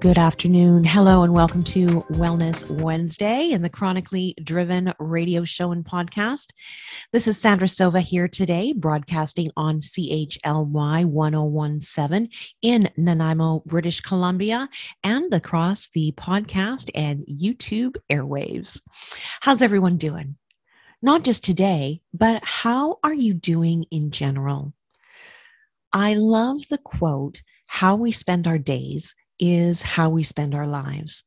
[0.00, 0.84] Good afternoon.
[0.84, 6.52] Hello, and welcome to Wellness Wednesday and the Chronically Driven radio show and podcast.
[7.12, 12.30] This is Sandra Sova here today, broadcasting on CHLY 1017
[12.62, 14.70] in Nanaimo, British Columbia,
[15.04, 18.80] and across the podcast and YouTube airwaves.
[19.42, 20.36] How's everyone doing?
[21.02, 24.72] Not just today, but how are you doing in general?
[25.92, 31.24] I love the quote, How we spend our days is how we spend our lives.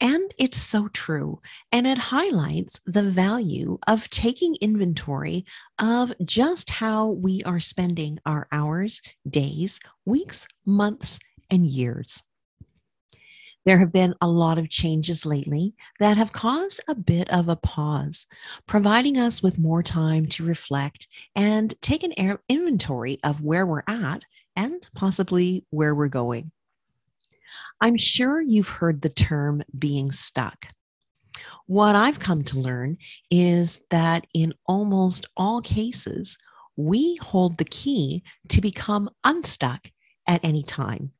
[0.00, 1.40] And it's so true.
[1.70, 5.44] And it highlights the value of taking inventory
[5.78, 11.18] of just how we are spending our hours, days, weeks, months,
[11.50, 12.22] and years.
[13.66, 17.56] There have been a lot of changes lately that have caused a bit of a
[17.56, 18.26] pause,
[18.66, 24.24] providing us with more time to reflect and take an inventory of where we're at
[24.56, 26.52] and possibly where we're going.
[27.80, 30.66] I'm sure you've heard the term being stuck.
[31.66, 32.98] What I've come to learn
[33.30, 36.36] is that in almost all cases,
[36.76, 39.88] we hold the key to become unstuck
[40.26, 41.12] at any time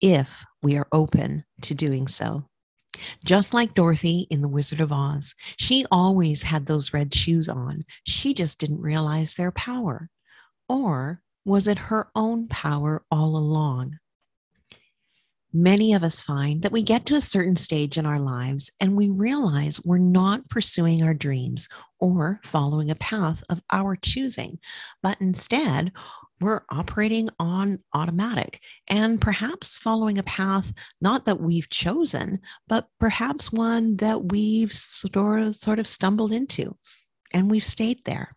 [0.00, 2.48] if we are open to doing so.
[3.24, 7.84] Just like Dorothy in The Wizard of Oz, she always had those red shoes on.
[8.04, 10.10] She just didn't realize their power.
[10.68, 13.98] Or was it her own power all along?
[15.54, 18.96] Many of us find that we get to a certain stage in our lives and
[18.96, 21.68] we realize we're not pursuing our dreams
[22.00, 24.58] or following a path of our choosing,
[25.02, 25.92] but instead,
[26.40, 33.52] we're operating on automatic and perhaps following a path not that we've chosen, but perhaps
[33.52, 36.76] one that we've sort of, stumbled into
[37.32, 38.36] and we've stayed there.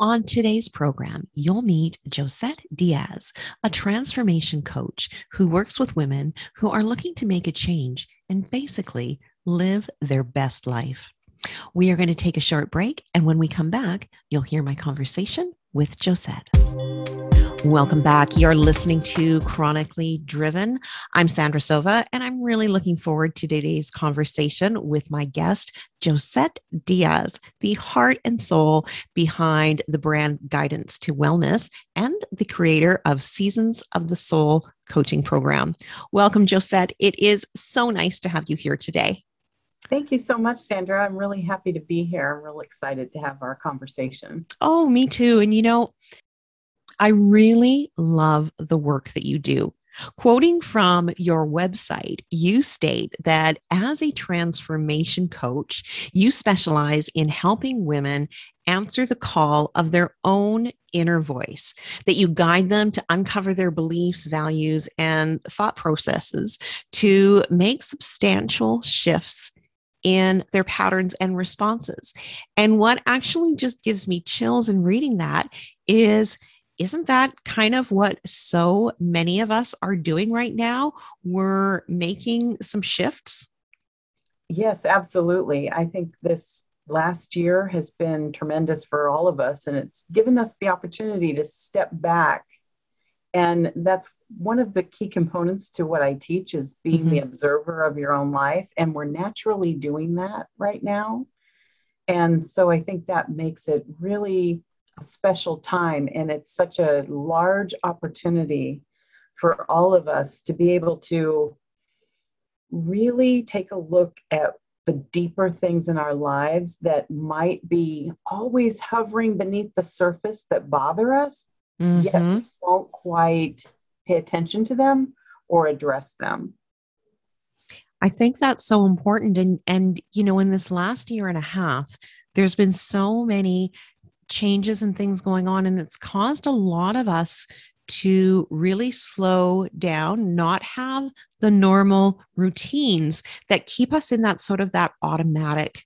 [0.00, 6.68] On today's program, you'll meet Josette Diaz, a transformation coach who works with women who
[6.68, 11.12] are looking to make a change and basically live their best life.
[11.74, 14.64] We are going to take a short break, and when we come back, you'll hear
[14.64, 16.48] my conversation with Josette.
[17.64, 18.36] Welcome back.
[18.36, 20.78] You're listening to Chronically Driven.
[21.14, 26.58] I'm Sandra Sova, and I'm really looking forward to today's conversation with my guest, Josette
[26.84, 33.22] Diaz, the heart and soul behind the brand Guidance to Wellness and the creator of
[33.22, 35.74] Seasons of the Soul coaching program.
[36.12, 36.92] Welcome, Josette.
[36.98, 39.24] It is so nice to have you here today.
[39.88, 41.04] Thank you so much, Sandra.
[41.04, 42.36] I'm really happy to be here.
[42.36, 44.46] I'm really excited to have our conversation.
[44.60, 45.40] Oh, me too.
[45.40, 45.92] And you know,
[46.98, 49.74] I really love the work that you do.
[50.16, 57.84] Quoting from your website, you state that as a transformation coach, you specialize in helping
[57.84, 58.28] women
[58.66, 61.74] answer the call of their own inner voice,
[62.06, 66.58] that you guide them to uncover their beliefs, values, and thought processes
[66.92, 69.52] to make substantial shifts
[70.02, 72.12] in their patterns and responses.
[72.56, 75.48] And what actually just gives me chills in reading that
[75.86, 76.36] is
[76.78, 80.94] isn't that kind of what so many of us are doing right now?
[81.22, 83.48] We're making some shifts.
[84.48, 85.70] Yes, absolutely.
[85.70, 90.36] I think this last year has been tremendous for all of us, and it's given
[90.36, 92.44] us the opportunity to step back.
[93.32, 97.10] And that's one of the key components to what I teach is being mm-hmm.
[97.10, 98.68] the observer of your own life.
[98.76, 101.26] And we're naturally doing that right now.
[102.06, 104.62] And so I think that makes it really
[105.00, 108.82] special time and it's such a large opportunity
[109.36, 111.56] for all of us to be able to
[112.70, 114.54] really take a look at
[114.86, 120.68] the deeper things in our lives that might be always hovering beneath the surface that
[120.68, 121.46] bother us,
[121.80, 122.02] mm-hmm.
[122.02, 123.64] yet we won't quite
[124.06, 125.14] pay attention to them
[125.48, 126.54] or address them.
[128.02, 129.38] I think that's so important.
[129.38, 131.96] And, and, you know, in this last year and a half,
[132.34, 133.72] there's been so many
[134.28, 135.66] changes and things going on.
[135.66, 137.46] And it's caused a lot of us
[137.86, 141.10] to really slow down, not have
[141.40, 145.84] the normal routines that keep us in that sort of that automatic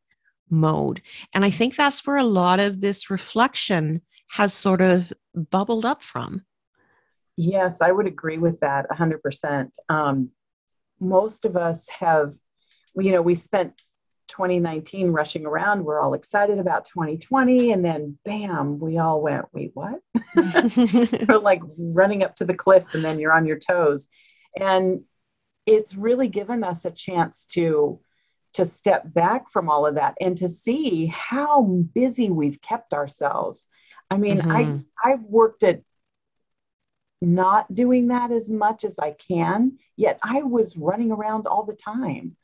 [0.50, 1.02] mode.
[1.34, 6.02] And I think that's where a lot of this reflection has sort of bubbled up
[6.02, 6.44] from.
[7.36, 9.70] Yes, I would agree with that 100%.
[9.88, 10.30] Um,
[11.00, 12.34] most of us have,
[12.96, 13.74] you know, we spent
[14.28, 15.84] 2019 rushing around.
[15.84, 17.72] We're all excited about 2020.
[17.72, 20.00] And then bam, we all went, wait, what?
[21.28, 24.08] we're like running up to the cliff and then you're on your toes.
[24.58, 25.02] And
[25.66, 28.00] it's really given us a chance to
[28.54, 33.66] to step back from all of that and to see how busy we've kept ourselves.
[34.10, 34.50] I mean, mm-hmm.
[34.50, 35.82] I I've worked at
[37.20, 39.78] not doing that as much as I can.
[39.96, 42.36] Yet I was running around all the time,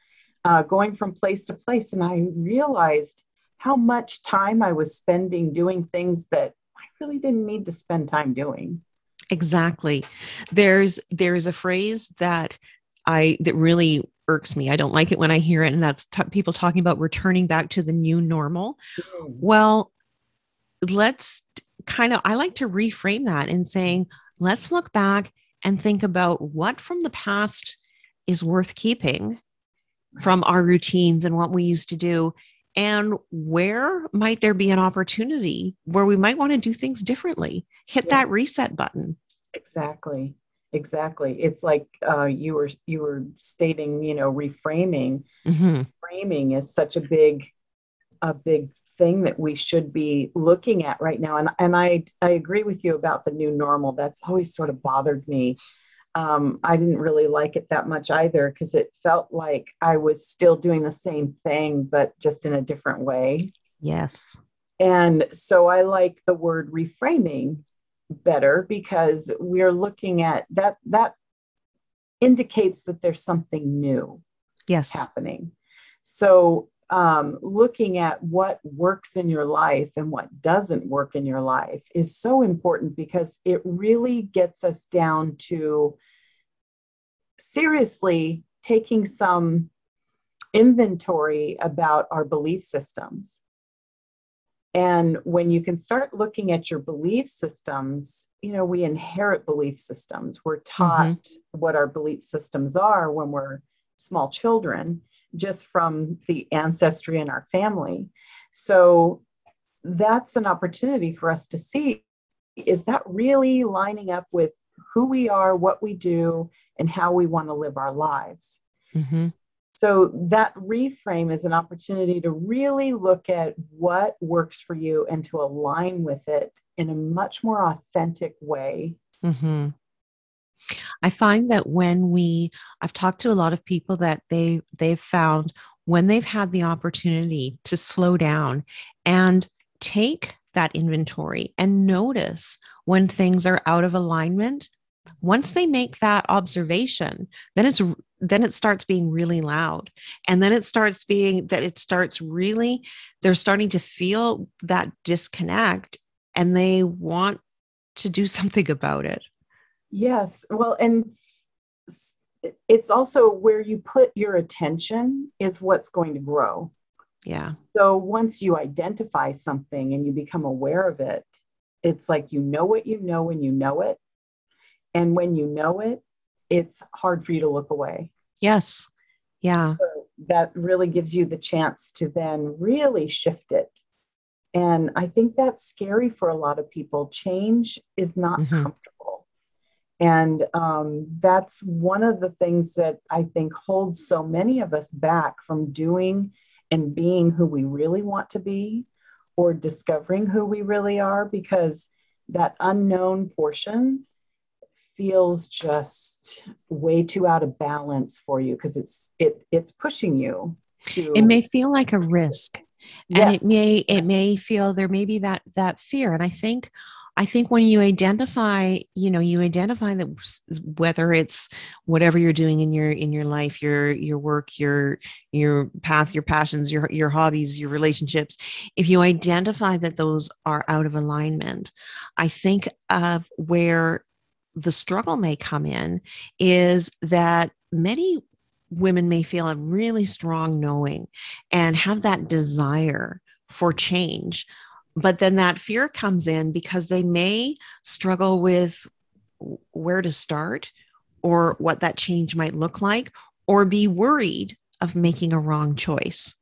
[0.44, 1.92] uh, going from place to place.
[1.92, 3.22] And I realized
[3.58, 8.08] how much time I was spending doing things that I really didn't need to spend
[8.08, 8.82] time doing.
[9.30, 10.04] Exactly.
[10.52, 12.58] There's there's a phrase that
[13.06, 14.70] I that really irks me.
[14.70, 17.46] I don't like it when I hear it, and that's t- people talking about returning
[17.46, 18.76] back to the new normal.
[18.98, 19.36] Mm.
[19.40, 19.92] Well,
[20.90, 21.42] let's
[21.86, 24.08] kind of I like to reframe that in saying,
[24.38, 25.32] let's look back
[25.64, 27.78] and think about what from the past
[28.26, 29.38] is worth keeping
[30.20, 32.34] from our routines and what we used to do.
[32.76, 37.66] And where might there be an opportunity where we might want to do things differently?
[37.86, 38.16] Hit yeah.
[38.16, 39.16] that reset button.
[39.52, 40.34] Exactly.
[40.72, 41.40] Exactly.
[41.40, 45.22] It's like uh, you were you were stating you know reframing.
[45.46, 45.82] Mm-hmm.
[46.00, 47.46] framing is such a big
[48.20, 51.36] a big thing that we should be looking at right now.
[51.36, 53.92] And and I I agree with you about the new normal.
[53.92, 55.58] That's always sort of bothered me
[56.14, 60.28] um, I didn't really like it that much either because it felt like I was
[60.28, 63.52] still doing the same thing, but just in a different way.
[63.80, 64.40] Yes.
[64.78, 67.64] And so I like the word reframing
[68.10, 71.14] better because we're looking at that that
[72.20, 74.20] indicates that there's something new
[74.68, 75.50] yes happening
[76.02, 81.40] so um, looking at what works in your life and what doesn't work in your
[81.40, 85.96] life is so important because it really gets us down to
[87.38, 89.70] seriously taking some
[90.52, 93.40] inventory about our belief systems
[94.74, 99.78] and when you can start looking at your belief systems, you know, we inherit belief
[99.78, 100.40] systems.
[100.44, 101.58] We're taught mm-hmm.
[101.60, 103.60] what our belief systems are when we're
[103.96, 105.02] small children,
[105.36, 108.08] just from the ancestry in our family.
[108.52, 109.22] So
[109.82, 112.04] that's an opportunity for us to see
[112.56, 114.52] is that really lining up with
[114.92, 118.60] who we are, what we do, and how we want to live our lives?
[118.94, 119.28] Mm-hmm.
[119.72, 125.24] So that reframe is an opportunity to really look at what works for you and
[125.26, 128.94] to align with it in a much more authentic way.
[129.24, 129.70] Mm-hmm.
[131.02, 132.50] I find that when we,
[132.80, 135.52] I've talked to a lot of people that they they've found
[135.86, 138.64] when they've had the opportunity to slow down
[139.04, 139.46] and
[139.80, 144.70] take that inventory and notice when things are out of alignment
[145.20, 147.82] once they make that observation then it's
[148.28, 149.90] then it starts being really loud.
[150.26, 152.82] And then it starts being that it starts really
[153.22, 155.98] they're starting to feel that disconnect
[156.34, 157.40] and they want
[157.96, 159.22] to do something about it
[159.94, 161.10] yes well and
[162.68, 166.70] it's also where you put your attention is what's going to grow
[167.24, 171.24] yeah so once you identify something and you become aware of it
[171.82, 173.98] it's like you know what you know when you know it
[174.92, 176.02] and when you know it
[176.50, 178.10] it's hard for you to look away
[178.44, 178.88] Yes.
[179.40, 179.74] Yeah.
[179.74, 183.70] So that really gives you the chance to then really shift it.
[184.52, 187.08] And I think that's scary for a lot of people.
[187.08, 188.62] Change is not mm-hmm.
[188.62, 188.93] comfortable.
[190.00, 194.90] And um, that's one of the things that I think holds so many of us
[194.90, 196.32] back from doing
[196.70, 198.84] and being who we really want to be
[199.36, 201.88] or discovering who we really are because
[202.30, 204.06] that unknown portion
[204.96, 210.56] feels just way too out of balance for you because it's it it's pushing you
[210.86, 212.60] to it may feel like a risk
[213.08, 213.20] yes.
[213.20, 216.70] and it may it may feel there may be that that fear and i think
[217.16, 220.08] i think when you identify you know you identify that
[220.76, 221.48] whether it's
[221.86, 224.98] whatever you're doing in your in your life your your work your
[225.32, 228.36] your path your passions your your hobbies your relationships
[228.76, 231.72] if you identify that those are out of alignment
[232.16, 234.04] i think of where
[234.56, 236.00] the struggle may come in
[236.38, 238.22] is that many
[238.70, 241.06] women may feel a really strong knowing
[241.50, 244.46] and have that desire for change.
[244.96, 248.86] But then that fear comes in because they may struggle with
[249.72, 250.70] where to start
[251.22, 253.12] or what that change might look like
[253.46, 256.36] or be worried of making a wrong choice.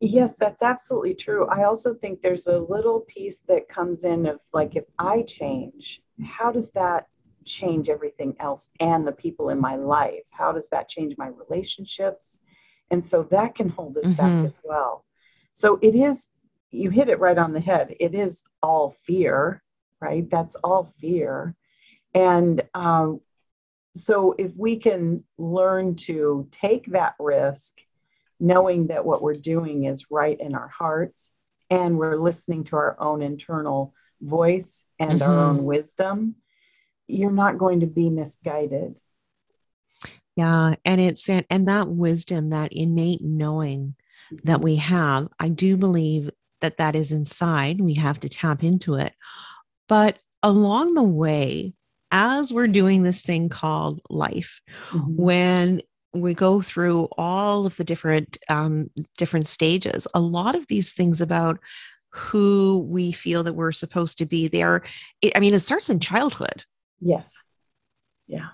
[0.00, 1.46] Yes, that's absolutely true.
[1.46, 6.02] I also think there's a little piece that comes in of like, if I change,
[6.22, 7.06] how does that
[7.44, 10.24] change everything else and the people in my life?
[10.30, 12.38] How does that change my relationships?
[12.90, 14.42] And so that can hold us mm-hmm.
[14.42, 15.04] back as well.
[15.52, 16.28] So it is,
[16.76, 17.94] you hit it right on the head.
[17.98, 19.62] It is all fear,
[20.00, 20.28] right?
[20.30, 21.54] That's all fear.
[22.14, 23.20] And um,
[23.94, 27.78] so if we can learn to take that risk,
[28.38, 31.30] knowing that what we're doing is right in our hearts
[31.70, 35.30] and we're listening to our own internal voice and mm-hmm.
[35.30, 36.36] our own wisdom,
[37.06, 38.98] you're not going to be misguided.
[40.36, 40.74] Yeah.
[40.84, 43.94] And it's, and that wisdom, that innate knowing
[44.44, 46.30] that we have, I do believe
[46.60, 47.80] that that is inside.
[47.80, 49.12] We have to tap into it.
[49.88, 51.74] But along the way,
[52.10, 54.60] as we're doing this thing called life,
[54.90, 55.16] mm-hmm.
[55.16, 55.82] when
[56.12, 61.20] we go through all of the different um, different stages, a lot of these things
[61.20, 61.58] about
[62.10, 64.82] who we feel that we're supposed to be there.
[65.34, 66.64] I mean, it starts in childhood.
[67.00, 67.36] Yes.
[68.26, 68.48] Yeah,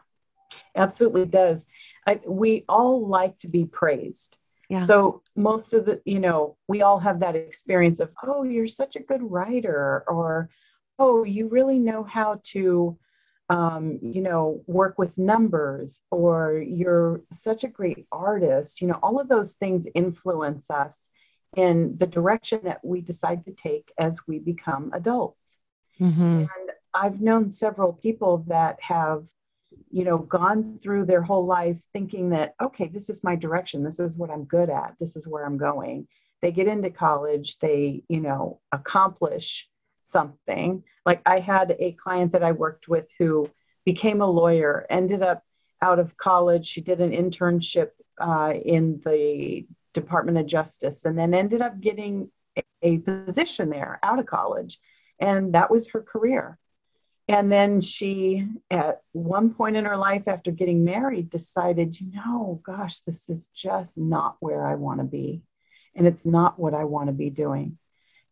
[0.76, 1.64] absolutely does.
[2.06, 4.36] I, we all like to be praised.
[4.72, 4.86] Yeah.
[4.86, 8.96] So most of the, you know, we all have that experience of, oh, you're such
[8.96, 10.48] a good writer, or
[10.98, 12.98] oh, you really know how to,
[13.50, 18.80] um, you know, work with numbers, or you're such a great artist.
[18.80, 21.08] You know, all of those things influence us
[21.54, 25.58] in the direction that we decide to take as we become adults.
[26.00, 26.22] Mm-hmm.
[26.22, 29.24] And I've known several people that have,
[29.92, 33.84] you know, gone through their whole life thinking that, okay, this is my direction.
[33.84, 34.94] This is what I'm good at.
[34.98, 36.08] This is where I'm going.
[36.40, 39.68] They get into college, they, you know, accomplish
[40.02, 40.82] something.
[41.04, 43.48] Like I had a client that I worked with who
[43.84, 45.44] became a lawyer, ended up
[45.82, 46.66] out of college.
[46.66, 52.30] She did an internship uh, in the Department of Justice and then ended up getting
[52.56, 54.80] a, a position there out of college.
[55.18, 56.58] And that was her career.
[57.28, 62.60] And then she, at one point in her life after getting married, decided, you know,
[62.64, 65.42] gosh, this is just not where I want to be.
[65.94, 67.78] And it's not what I want to be doing.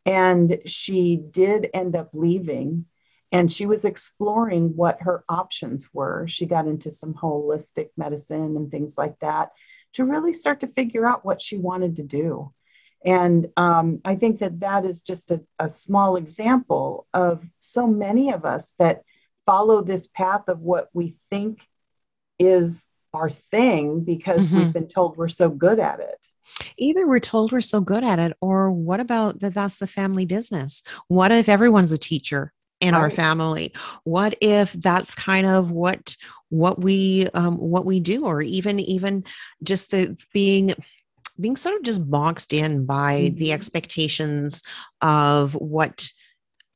[0.05, 2.87] And she did end up leaving
[3.33, 6.27] and she was exploring what her options were.
[6.27, 9.51] She got into some holistic medicine and things like that
[9.93, 12.53] to really start to figure out what she wanted to do.
[13.05, 18.33] And um, I think that that is just a, a small example of so many
[18.33, 19.03] of us that
[19.47, 21.67] follow this path of what we think
[22.39, 24.57] is our thing because mm-hmm.
[24.57, 26.17] we've been told we're so good at it.
[26.77, 30.27] Either we're told we're so good at it, or what about that that's the family
[30.27, 30.83] business?
[31.09, 33.01] What if everyone's a teacher in right.
[33.01, 33.73] our family?
[34.05, 36.17] What if that's kind of what
[36.49, 39.25] what we um, what we do, or even even
[39.63, 40.75] just the being
[41.41, 43.37] being sort of just boxed in by mm-hmm.
[43.37, 44.63] the expectations
[45.01, 46.11] of what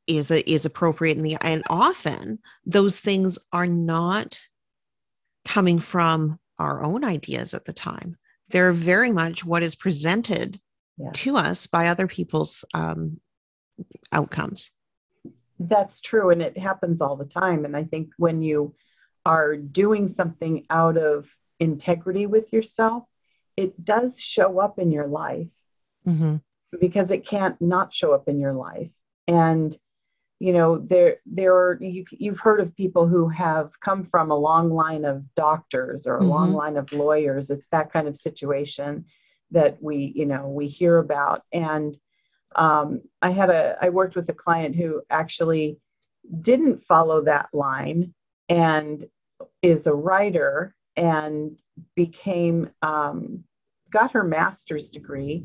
[0.07, 4.41] is a, is appropriate in the and often those things are not
[5.45, 8.17] coming from our own ideas at the time
[8.49, 10.61] they're very much what is presented
[10.99, 11.13] yes.
[11.15, 13.19] to us by other people's um,
[14.13, 14.71] outcomes
[15.59, 18.75] that's true and it happens all the time and i think when you
[19.25, 21.27] are doing something out of
[21.61, 23.05] integrity with yourself
[23.57, 25.49] it does show up in your life
[26.07, 26.37] mm-hmm.
[26.81, 28.91] because it can't not show up in your life
[29.27, 29.77] and
[30.41, 34.37] you know there there are you, you've heard of people who have come from a
[34.37, 36.31] long line of doctors or a mm-hmm.
[36.31, 39.05] long line of lawyers it's that kind of situation
[39.51, 41.97] that we you know we hear about and
[42.57, 45.79] um, i had a i worked with a client who actually
[46.41, 48.15] didn't follow that line
[48.49, 49.05] and
[49.63, 51.59] is a writer and
[51.95, 53.45] became um,
[53.91, 55.45] got her master's degree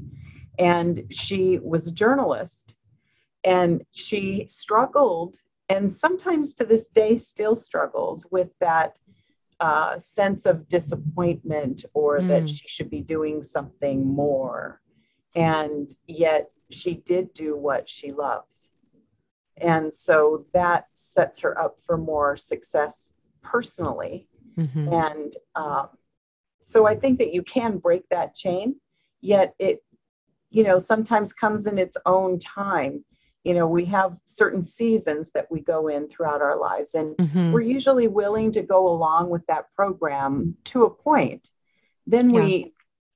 [0.57, 2.75] and she was a journalist
[3.43, 5.37] and she struggled
[5.69, 8.97] and sometimes to this day still struggles with that
[9.59, 12.27] uh, sense of disappointment or mm.
[12.27, 14.81] that she should be doing something more
[15.35, 18.69] and yet she did do what she loves
[19.57, 23.11] and so that sets her up for more success
[23.43, 24.91] personally mm-hmm.
[24.91, 25.89] and um,
[26.69, 28.75] so I think that you can break that chain,
[29.21, 29.79] yet it,
[30.51, 33.03] you know, sometimes comes in its own time.
[33.43, 37.51] You know, we have certain seasons that we go in throughout our lives, and mm-hmm.
[37.51, 41.49] we're usually willing to go along with that program to a point.
[42.05, 42.41] Then yeah.
[42.41, 42.73] we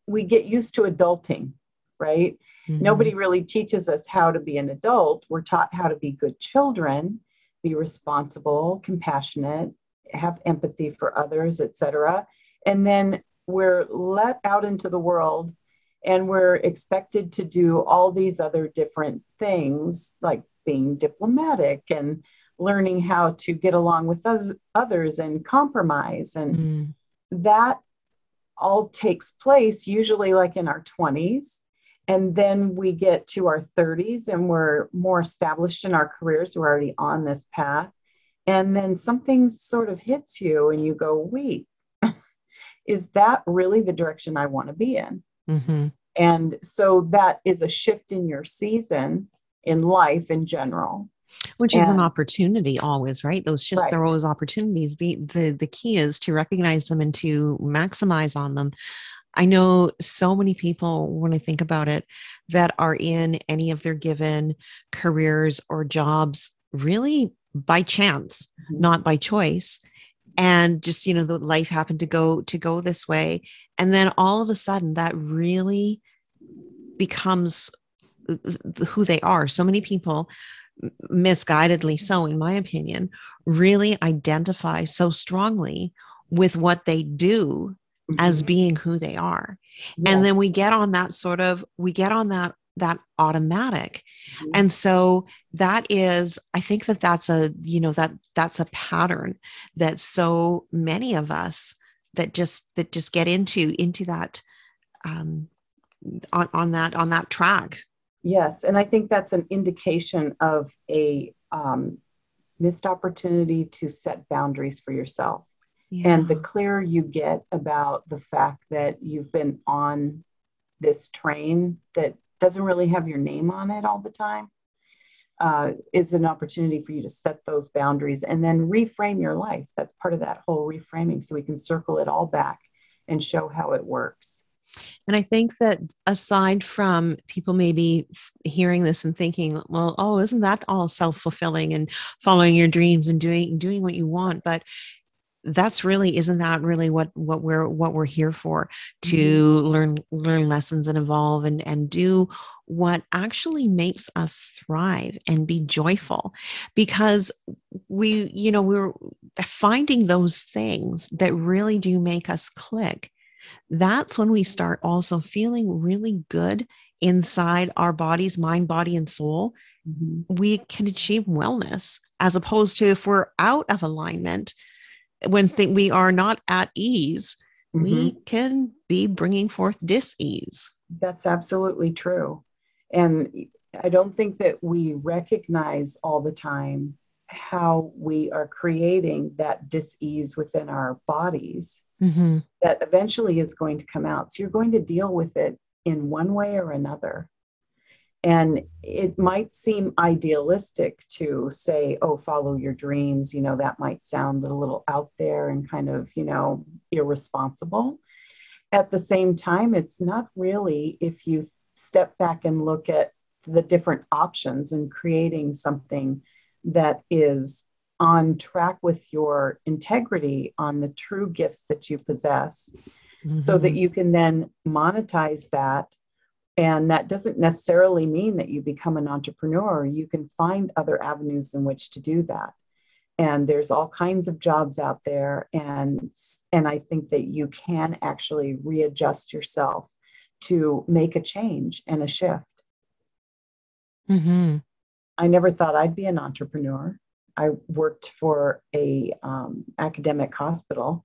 [0.07, 1.51] we get used to adulting,
[2.00, 2.39] right?
[2.67, 2.83] Mm-hmm.
[2.83, 5.27] Nobody really teaches us how to be an adult.
[5.29, 7.19] We're taught how to be good children,
[7.62, 9.74] be responsible, compassionate,
[10.12, 12.25] have empathy for others, etc.
[12.65, 15.53] And then we're let out into the world
[16.05, 22.23] and we're expected to do all these other different things like being diplomatic and
[22.59, 24.25] learning how to get along with
[24.75, 26.35] others and compromise.
[26.35, 26.93] And mm.
[27.43, 27.79] that
[28.57, 31.59] all takes place usually like in our 20s
[32.07, 36.55] and then we get to our 30s and we're more established in our careers.
[36.55, 37.89] We're already on this path.
[38.45, 41.67] And then something sort of hits you and you go wait
[42.86, 45.24] is that really the direction I want to be in?
[45.50, 45.88] Mm-hmm.
[46.16, 49.30] And so that is a shift in your season
[49.63, 51.10] in life in general.
[51.58, 53.94] which and, is an opportunity always right those shifts right.
[53.94, 58.54] are always opportunities the the the key is to recognize them and to maximize on
[58.54, 58.72] them
[59.34, 62.06] i know so many people when i think about it
[62.50, 64.54] that are in any of their given
[64.92, 68.82] careers or jobs really by chance mm-hmm.
[68.82, 69.80] not by choice
[70.38, 73.42] and just you know the life happened to go to go this way
[73.78, 76.02] and then all of a sudden that really
[76.98, 77.70] becomes
[78.88, 80.30] who they are so many people
[81.12, 83.10] misguidedly so in my opinion
[83.46, 85.94] really identify so strongly
[86.30, 87.75] with what they do
[88.10, 88.20] mm-hmm.
[88.20, 89.58] as being who they are
[89.98, 90.16] yes.
[90.16, 94.03] and then we get on that sort of we get on that that automatic
[94.38, 94.50] mm-hmm.
[94.53, 99.38] and so that is i think that that's a you know that that's a pattern
[99.75, 101.75] that so many of us
[102.15, 104.42] that just that just get into into that
[105.06, 105.48] um
[106.32, 107.80] on on that on that track
[108.24, 112.00] yes and i think that's an indication of a um,
[112.60, 115.46] missed opportunity to set boundaries for yourself
[115.92, 116.10] yeah.
[116.10, 120.24] and the clearer you get about the fact that you've been on
[120.80, 124.50] this train that doesn't really have your name on it all the time
[125.39, 129.65] uh, is an opportunity for you to set those boundaries and then reframe your life.
[129.77, 131.23] That's part of that whole reframing.
[131.23, 132.59] So we can circle it all back
[133.07, 134.43] and show how it works.
[135.07, 138.07] And I think that aside from people maybe
[138.43, 143.21] hearing this and thinking, well, oh, isn't that all self-fulfilling and following your dreams and
[143.21, 144.43] doing doing what you want?
[144.43, 144.63] But
[145.43, 148.69] that's really isn't that really what what we're what we're here for
[149.01, 149.67] to mm-hmm.
[149.67, 152.29] learn learn lessons and evolve and and do
[152.65, 156.33] what actually makes us thrive and be joyful
[156.75, 157.31] because
[157.89, 158.93] we you know we're
[159.43, 163.12] finding those things that really do make us click
[163.69, 166.65] that's when we start also feeling really good
[167.01, 169.53] inside our bodies mind body and soul
[169.88, 170.21] mm-hmm.
[170.33, 174.53] we can achieve wellness as opposed to if we're out of alignment
[175.27, 177.38] when th- we are not at ease,
[177.75, 177.84] mm-hmm.
[177.84, 180.71] we can be bringing forth dis-ease.
[181.00, 182.43] That's absolutely true.
[182.93, 183.47] And
[183.82, 186.97] I don't think that we recognize all the time
[187.28, 192.39] how we are creating that dis-ease within our bodies mm-hmm.
[192.62, 194.32] that eventually is going to come out.
[194.32, 197.28] So you're going to deal with it in one way or another.
[198.23, 203.33] And it might seem idealistic to say, oh, follow your dreams.
[203.33, 207.99] You know, that might sound a little out there and kind of, you know, irresponsible.
[208.71, 213.12] At the same time, it's not really if you step back and look at
[213.45, 216.21] the different options and creating something
[216.63, 217.65] that is
[217.99, 222.71] on track with your integrity on the true gifts that you possess
[223.25, 223.38] mm-hmm.
[223.38, 223.77] so that mm-hmm.
[223.77, 225.88] you can then monetize that
[226.56, 229.86] and that doesn't necessarily mean that you become an entrepreneur.
[229.86, 232.54] You can find other avenues in which to do that.
[233.18, 235.50] And there's all kinds of jobs out there.
[235.54, 236.12] And,
[236.52, 239.88] and I think that you can actually readjust yourself
[240.42, 242.44] to make a change and a shift.
[244.10, 244.58] Mm-hmm.
[245.18, 247.00] I never thought I'd be an entrepreneur.
[247.36, 251.04] I worked for a um, academic hospital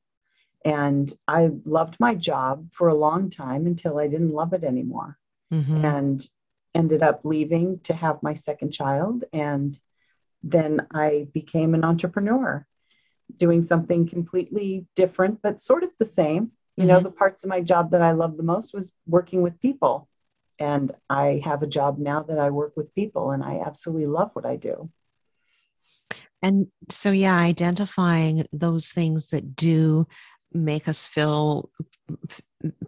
[0.65, 5.17] and I loved my job for a long time until I didn't love it anymore
[5.53, 5.85] mm-hmm.
[5.85, 6.27] and
[6.75, 9.25] ended up leaving to have my second child.
[9.33, 9.79] And
[10.43, 12.67] then I became an entrepreneur
[13.37, 16.53] doing something completely different, but sort of the same.
[16.77, 16.89] You mm-hmm.
[16.89, 20.09] know, the parts of my job that I loved the most was working with people.
[20.61, 24.31] And I have a job now that I work with people, and I absolutely love
[24.33, 24.91] what I do.
[26.43, 30.07] And so, yeah, identifying those things that do
[30.53, 31.71] make us feel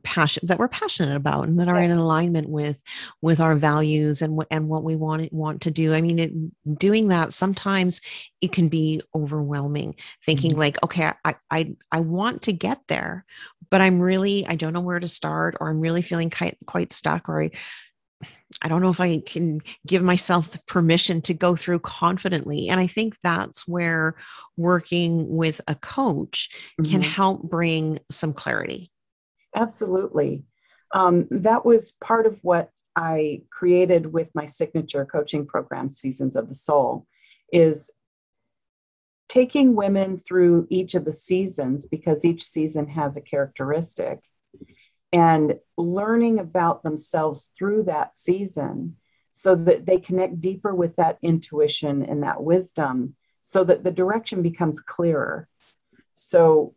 [0.03, 2.83] passion that we're passionate about and that are in alignment with
[3.23, 6.79] with our values and what and what we want want to do i mean it,
[6.79, 8.01] doing that sometimes
[8.41, 9.95] it can be overwhelming
[10.27, 10.61] thinking mm-hmm.
[10.61, 13.25] like okay I, I i want to get there
[13.71, 16.93] but i'm really i don't know where to start or i'm really feeling quite quite
[16.93, 17.51] stuck or I,
[18.63, 22.69] I don't know if I can give myself the permission to go through confidently.
[22.69, 24.17] And I think that's where
[24.57, 26.91] working with a coach mm-hmm.
[26.91, 28.91] can help bring some clarity.
[29.55, 30.45] Absolutely.
[30.93, 36.49] Um, that was part of what I created with my signature coaching program, Seasons of
[36.49, 37.07] the Soul,
[37.53, 37.91] is
[39.29, 44.19] taking women through each of the seasons because each season has a characteristic
[45.13, 48.97] and learning about themselves through that season
[49.33, 54.43] so that they connect deeper with that intuition and that wisdom so that the direction
[54.43, 55.49] becomes clearer.
[56.13, 56.75] So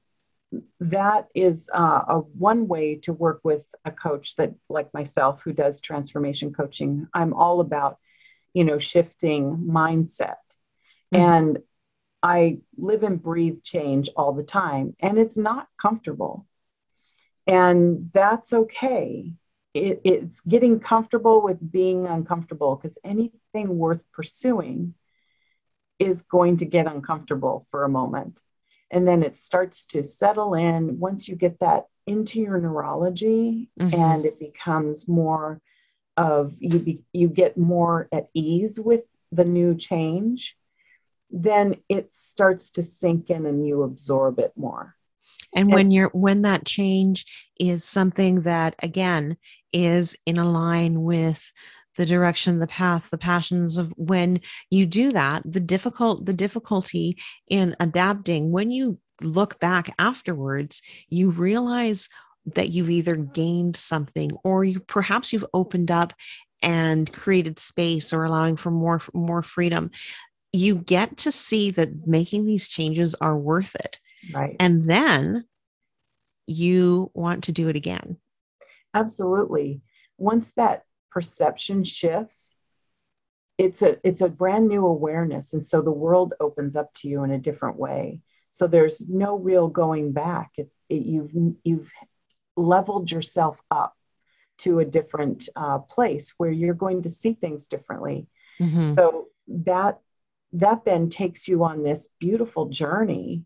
[0.79, 5.51] that is uh, a one way to work with a coach that like myself who
[5.51, 7.97] does transformation coaching i'm all about
[8.53, 10.35] you know shifting mindset
[11.13, 11.23] Mm-hmm.
[11.23, 11.57] And
[12.21, 16.47] I live and breathe change all the time, and it's not comfortable.
[17.45, 19.33] And that's okay.
[19.73, 24.93] It, it's getting comfortable with being uncomfortable because anything worth pursuing
[25.99, 28.39] is going to get uncomfortable for a moment.
[28.91, 33.99] And then it starts to settle in once you get that into your neurology mm-hmm.
[33.99, 35.61] and it becomes more
[36.17, 39.01] of you be, you get more at ease with
[39.31, 40.55] the new change
[41.35, 44.95] then it starts to sink in and you absorb it more
[45.55, 47.25] and, when you're when that change
[47.59, 49.37] is something that again
[49.71, 51.51] is in a line with
[51.97, 57.17] the direction the path the passions of when you do that the difficult the difficulty
[57.47, 62.09] in adapting when you look back afterwards you realize
[62.55, 66.13] that you've either gained something or you perhaps you've opened up
[66.63, 69.91] and created space or allowing for more more freedom.
[70.53, 73.99] You get to see that making these changes are worth it
[74.31, 74.55] right.
[74.59, 75.45] And then
[76.47, 78.17] you want to do it again.
[78.93, 79.81] Absolutely.
[80.17, 82.53] Once that perception shifts
[83.57, 85.53] it's a it's a brand new awareness.
[85.53, 88.21] And so the world opens up to you in a different way.
[88.51, 90.51] So there's no real going back.
[90.57, 91.31] It's it, you've
[91.63, 91.91] you've
[92.55, 93.95] leveled yourself up
[94.59, 98.27] to a different uh, place where you're going to see things differently.
[98.61, 98.93] Mm-hmm.
[98.93, 99.99] so that
[100.53, 103.45] that then takes you on this beautiful journey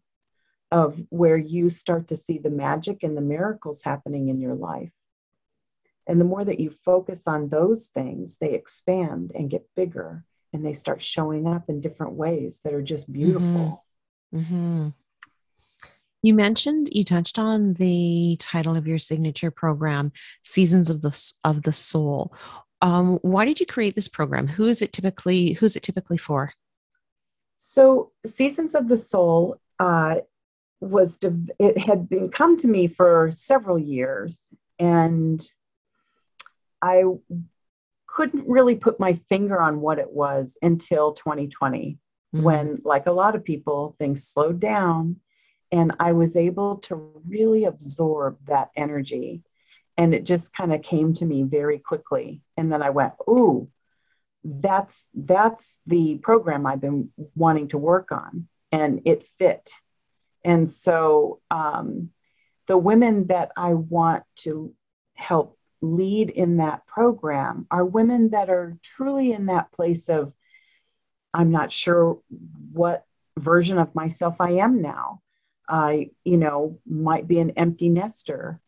[0.71, 4.91] of where you start to see the magic and the miracles happening in your life
[6.08, 10.65] and the more that you focus on those things, they expand and get bigger and
[10.65, 13.84] they start showing up in different ways that are just beautiful.
[14.34, 14.39] Mm-hmm.
[14.39, 14.88] Mm-hmm.
[16.23, 20.12] You mentioned you touched on the title of your signature program,
[20.43, 22.34] Seasons of the of the Soul.
[22.82, 24.47] Um, why did you create this program?
[24.47, 25.53] Who is it typically?
[25.53, 26.53] Who's it typically for?
[27.56, 30.17] So, Seasons of the Soul uh,
[30.79, 31.19] was
[31.59, 35.43] it had been come to me for several years, and
[36.81, 37.03] I
[38.05, 41.97] couldn't really put my finger on what it was until 2020,
[42.35, 42.43] mm-hmm.
[42.43, 45.17] when, like a lot of people, things slowed down
[45.71, 49.43] and I was able to really absorb that energy.
[49.97, 52.41] And it just kind of came to me very quickly.
[52.55, 53.69] And then I went, ooh,
[54.43, 58.47] that's that's the program I've been wanting to work on.
[58.71, 59.69] And it fit.
[60.47, 62.12] And so um,
[62.67, 64.73] the women that I want to
[65.13, 70.31] help lead in that program are women that are truly in that place of,
[71.33, 72.19] I'm not sure
[72.71, 73.03] what
[73.38, 75.21] version of myself I am now.
[75.67, 78.62] I, you know, might be an empty nester.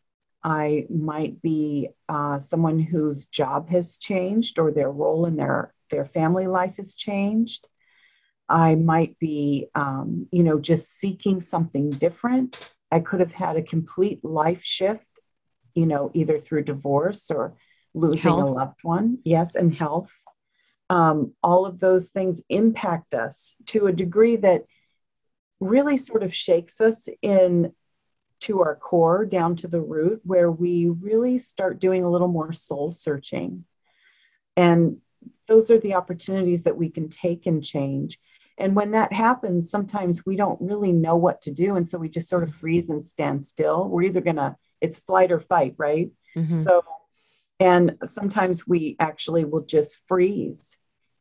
[0.44, 6.04] I might be uh, someone whose job has changed or their role in their, their
[6.04, 7.66] family life has changed.
[8.50, 12.58] I might be, um, you know, just seeking something different.
[12.90, 15.06] I could have had a complete life shift
[15.74, 17.54] you know, either through divorce or
[17.94, 18.48] losing health.
[18.48, 19.18] a loved one.
[19.24, 20.10] Yes, and health.
[20.88, 24.64] Um, all of those things impact us to a degree that
[25.60, 27.72] really sort of shakes us in
[28.40, 32.54] to our core down to the root where we really start doing a little more
[32.54, 33.64] soul searching
[34.56, 34.96] and
[35.46, 38.18] those are the opportunities that we can take and change
[38.60, 42.08] and when that happens sometimes we don't really know what to do and so we
[42.08, 45.74] just sort of freeze and stand still we're either going to it's flight or fight,
[45.76, 46.10] right?
[46.36, 46.58] Mm-hmm.
[46.58, 46.82] So,
[47.58, 50.76] and sometimes we actually will just freeze.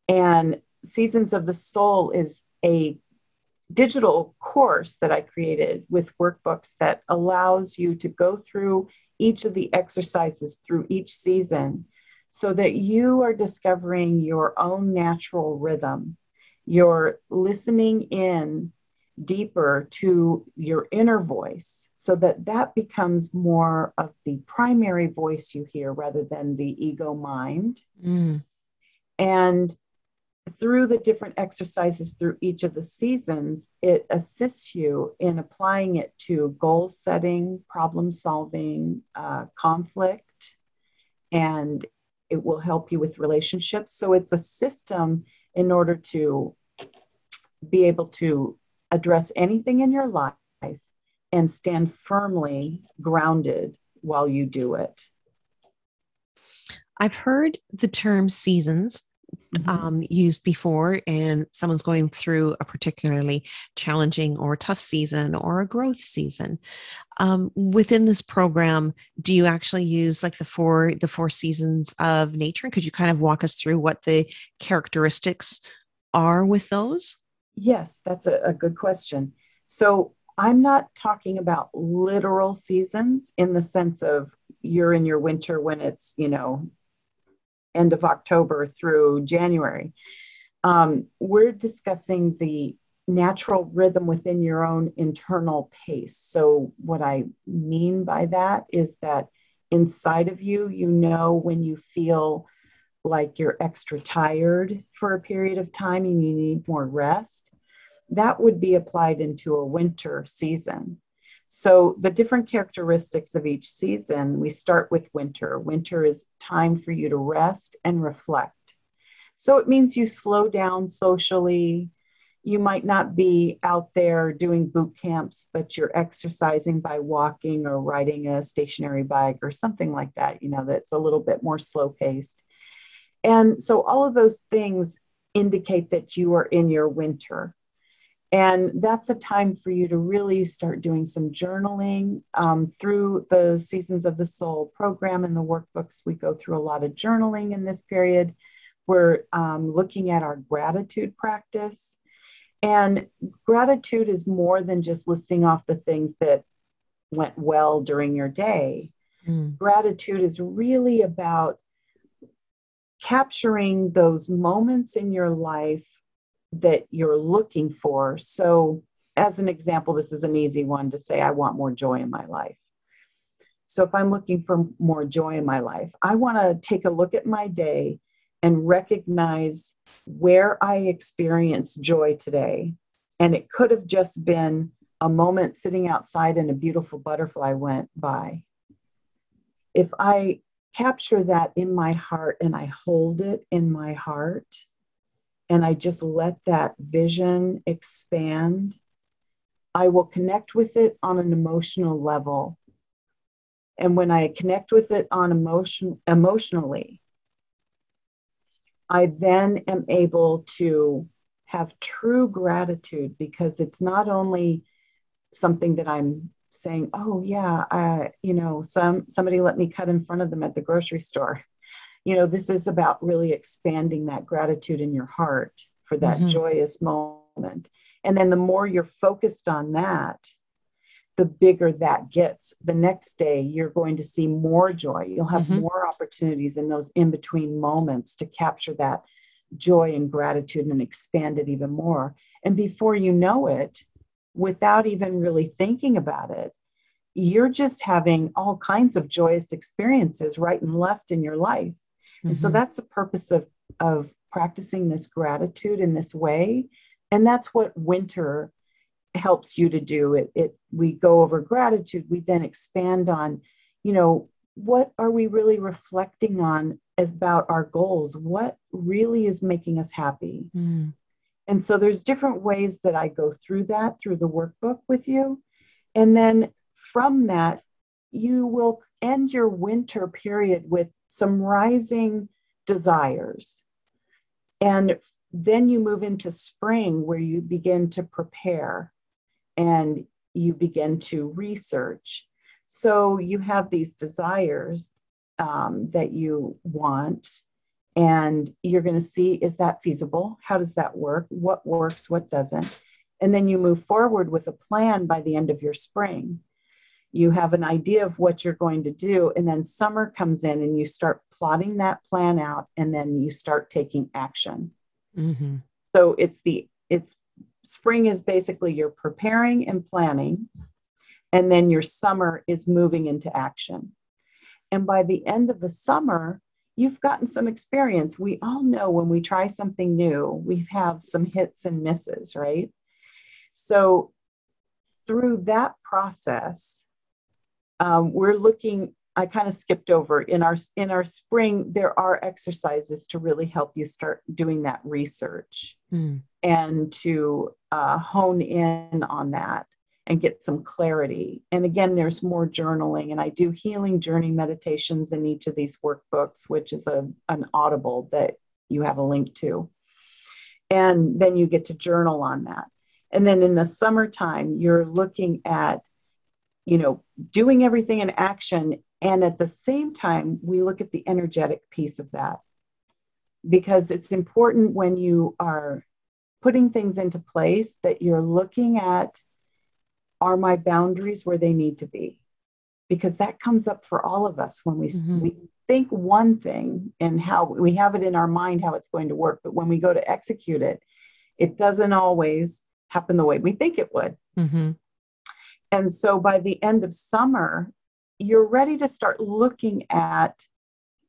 [0.08, 2.97] And Seasons of the Soul is a
[3.71, 8.88] digital course that I created with workbooks that allows you to go through
[9.19, 11.86] each of the exercises through each season
[12.30, 16.15] so that you are discovering your own natural rhythm.
[16.69, 18.71] You're listening in
[19.25, 25.65] deeper to your inner voice so that that becomes more of the primary voice you
[25.73, 28.41] hear rather than the ego mind mm.
[29.17, 29.75] and
[30.60, 36.13] through the different exercises through each of the seasons it assists you in applying it
[36.17, 40.55] to goal setting problem solving uh, conflict
[41.32, 41.86] and
[42.29, 46.55] it will help you with relationships so it's a system in order to
[47.67, 48.58] be able to
[48.91, 50.34] address anything in your life
[51.32, 55.06] and stand firmly grounded while you do it.
[56.98, 59.04] I've heard the term seasons
[59.56, 59.69] mm-hmm.
[59.69, 63.45] um, used before, and someone's going through a particularly
[63.76, 66.60] challenging or tough season or a growth season.
[67.17, 72.36] Um, within this program, do you actually use like the four the four seasons of
[72.36, 72.69] nature?
[72.69, 75.62] Could you kind of walk us through what the characteristics
[76.13, 77.17] are with those?
[77.62, 79.34] Yes, that's a, a good question.
[79.65, 85.60] So I'm not talking about literal seasons in the sense of you're in your winter
[85.60, 86.69] when it's, you know,
[87.76, 89.93] end of October through January.
[90.63, 96.15] Um, we're discussing the natural rhythm within your own internal pace.
[96.15, 99.28] So, what I mean by that is that
[99.69, 102.48] inside of you, you know when you feel
[103.04, 107.50] like you're extra tired for a period of time and you need more rest,
[108.10, 110.98] that would be applied into a winter season.
[111.52, 115.58] So, the different characteristics of each season, we start with winter.
[115.58, 118.76] Winter is time for you to rest and reflect.
[119.36, 121.90] So, it means you slow down socially.
[122.44, 127.82] You might not be out there doing boot camps, but you're exercising by walking or
[127.82, 131.58] riding a stationary bike or something like that, you know, that's a little bit more
[131.58, 132.44] slow paced.
[133.23, 134.97] And so all of those things
[135.34, 137.55] indicate that you are in your winter.
[138.32, 143.58] And that's a time for you to really start doing some journaling um, through the
[143.58, 146.03] Seasons of the Soul program and the workbooks.
[146.05, 148.36] We go through a lot of journaling in this period.
[148.86, 151.97] We're um, looking at our gratitude practice.
[152.62, 153.08] And
[153.45, 156.43] gratitude is more than just listing off the things that
[157.12, 158.91] went well during your day.
[159.27, 159.58] Mm.
[159.58, 161.60] Gratitude is really about
[163.02, 165.86] capturing those moments in your life
[166.54, 168.18] that you're looking for.
[168.18, 168.84] So,
[169.16, 172.10] as an example, this is an easy one to say, I want more joy in
[172.10, 172.56] my life.
[173.68, 176.90] So, if I'm looking for more joy in my life, I want to take a
[176.90, 178.00] look at my day
[178.42, 179.74] and recognize
[180.06, 182.74] where I experienced joy today.
[183.20, 187.90] And it could have just been a moment sitting outside and a beautiful butterfly went
[187.96, 188.44] by.
[189.74, 190.40] If I
[190.75, 194.45] capture that in my heart and I hold it in my heart
[195.49, 198.75] and I just let that vision expand,
[199.73, 202.58] I will connect with it on an emotional level.
[203.77, 207.01] And when I connect with it on emotion emotionally,
[208.89, 211.08] I then am able to
[211.45, 214.63] have true gratitude because it's not only
[215.34, 220.06] something that I'm saying, "Oh yeah, I, you know, some somebody let me cut in
[220.06, 221.44] front of them at the grocery store."
[222.06, 225.54] You know, this is about really expanding that gratitude in your heart
[225.86, 226.28] for that mm-hmm.
[226.28, 227.70] joyous moment.
[228.04, 230.30] And then the more you're focused on that,
[231.20, 232.54] the bigger that gets.
[232.64, 235.08] The next day, you're going to see more joy.
[235.10, 235.60] You'll have mm-hmm.
[235.60, 239.04] more opportunities in those in between moments to capture that
[239.58, 242.16] joy and gratitude and expand it even more.
[242.46, 243.84] And before you know it,
[244.39, 246.54] without even really thinking about it,
[247.13, 251.73] you're just having all kinds of joyous experiences right and left in your life.
[251.73, 252.30] Mm-hmm.
[252.30, 252.54] And so mm-hmm.
[252.54, 253.47] that's the purpose of,
[253.80, 256.67] of practicing this gratitude in this way.
[257.12, 258.52] And that's what winter
[259.13, 260.13] helps you to do.
[260.15, 263.41] It, it we go over gratitude, we then expand on,
[263.84, 268.15] you know, what are we really reflecting on about our goals?
[268.15, 270.45] What really is making us happy?
[270.56, 270.93] Mm.
[271.50, 275.42] And so there's different ways that I go through that through the workbook with you.
[275.96, 277.64] And then from that,
[278.12, 282.30] you will end your winter period with some rising
[282.68, 283.64] desires.
[284.62, 285.00] And
[285.34, 288.94] then you move into spring where you begin to prepare
[289.58, 292.28] and you begin to research.
[292.68, 294.92] So you have these desires
[295.40, 297.42] um, that you want
[298.00, 300.40] and you're going to see is that feasible?
[300.42, 301.26] How does that work?
[301.28, 302.10] What works?
[302.10, 302.80] What doesn't?
[303.20, 306.40] And then you move forward with a plan by the end of your spring.
[307.12, 310.62] You have an idea of what you're going to do, and then summer comes in
[310.62, 314.72] and you start plotting that plan out, and then you start taking action.
[315.18, 315.58] Mm-hmm.
[315.92, 317.18] So it's the it's
[317.66, 320.48] spring is basically you're preparing and planning,
[321.34, 323.92] and then your summer is moving into action.
[324.72, 326.40] And by the end of the summer,
[326.80, 328.18] you've gotten some experience.
[328.18, 332.72] We all know when we try something new, we have some hits and misses, right?
[333.54, 334.13] So
[335.06, 336.86] through that process,
[337.82, 338.94] um, we're looking.
[339.15, 341.74] I kind of skipped over in our in our spring.
[341.74, 346.22] There are exercises to really help you start doing that research mm.
[346.42, 349.65] and to uh, hone in on that
[350.10, 351.43] and get some clarity.
[351.52, 355.78] And again, there's more journaling, and I do healing journey meditations in each of these
[355.86, 358.34] workbooks, which is a, an audible that
[358.69, 359.69] you have a link to.
[360.72, 362.65] And then you get to journal on that.
[363.12, 365.82] And then in the summertime, you're looking at,
[366.65, 368.84] you know, doing everything in action.
[369.02, 372.39] And at the same time, we look at the energetic piece of that
[373.48, 375.84] because it's important when you are
[376.41, 379.22] putting things into place that you're looking at
[380.21, 382.17] are my boundaries where they need to be
[382.89, 385.19] because that comes up for all of us when we, mm-hmm.
[385.21, 385.36] we
[385.67, 389.15] think one thing and how we have it in our mind how it's going to
[389.15, 390.82] work but when we go to execute it
[391.38, 394.71] it doesn't always happen the way we think it would mm-hmm.
[395.71, 397.71] and so by the end of summer
[398.17, 400.45] you're ready to start looking at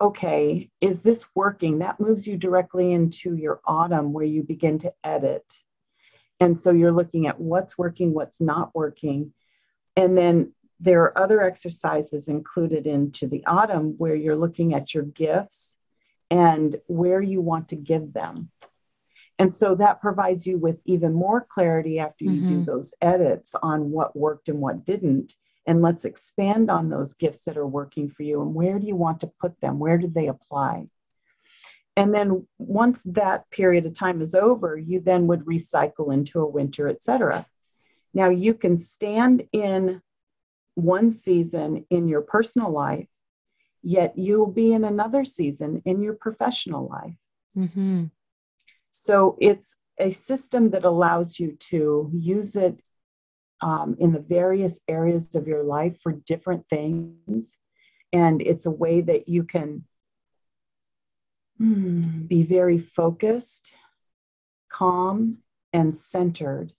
[0.00, 1.80] okay, is this working?
[1.80, 5.44] That moves you directly into your autumn where you begin to edit.
[6.40, 9.32] And so you're looking at what's working, what's not working.
[9.96, 15.04] And then there are other exercises included into the autumn where you're looking at your
[15.04, 15.76] gifts
[16.30, 18.50] and where you want to give them.
[19.38, 22.58] And so that provides you with even more clarity after you mm-hmm.
[22.60, 25.34] do those edits on what worked and what didn't
[25.66, 28.96] and let's expand on those gifts that are working for you and where do you
[28.96, 30.88] want to put them where do they apply
[32.00, 36.46] and then once that period of time is over you then would recycle into a
[36.46, 37.46] winter etc
[38.14, 40.00] now you can stand in
[40.74, 43.08] one season in your personal life
[43.82, 47.16] yet you'll be in another season in your professional life
[47.56, 48.04] mm-hmm.
[48.90, 52.80] so it's a system that allows you to use it
[53.62, 57.58] um, in the various areas of your life for different things.
[58.12, 59.84] And it's a way that you can
[61.60, 63.74] be very focused,
[64.70, 65.38] calm,
[65.72, 66.72] and centered,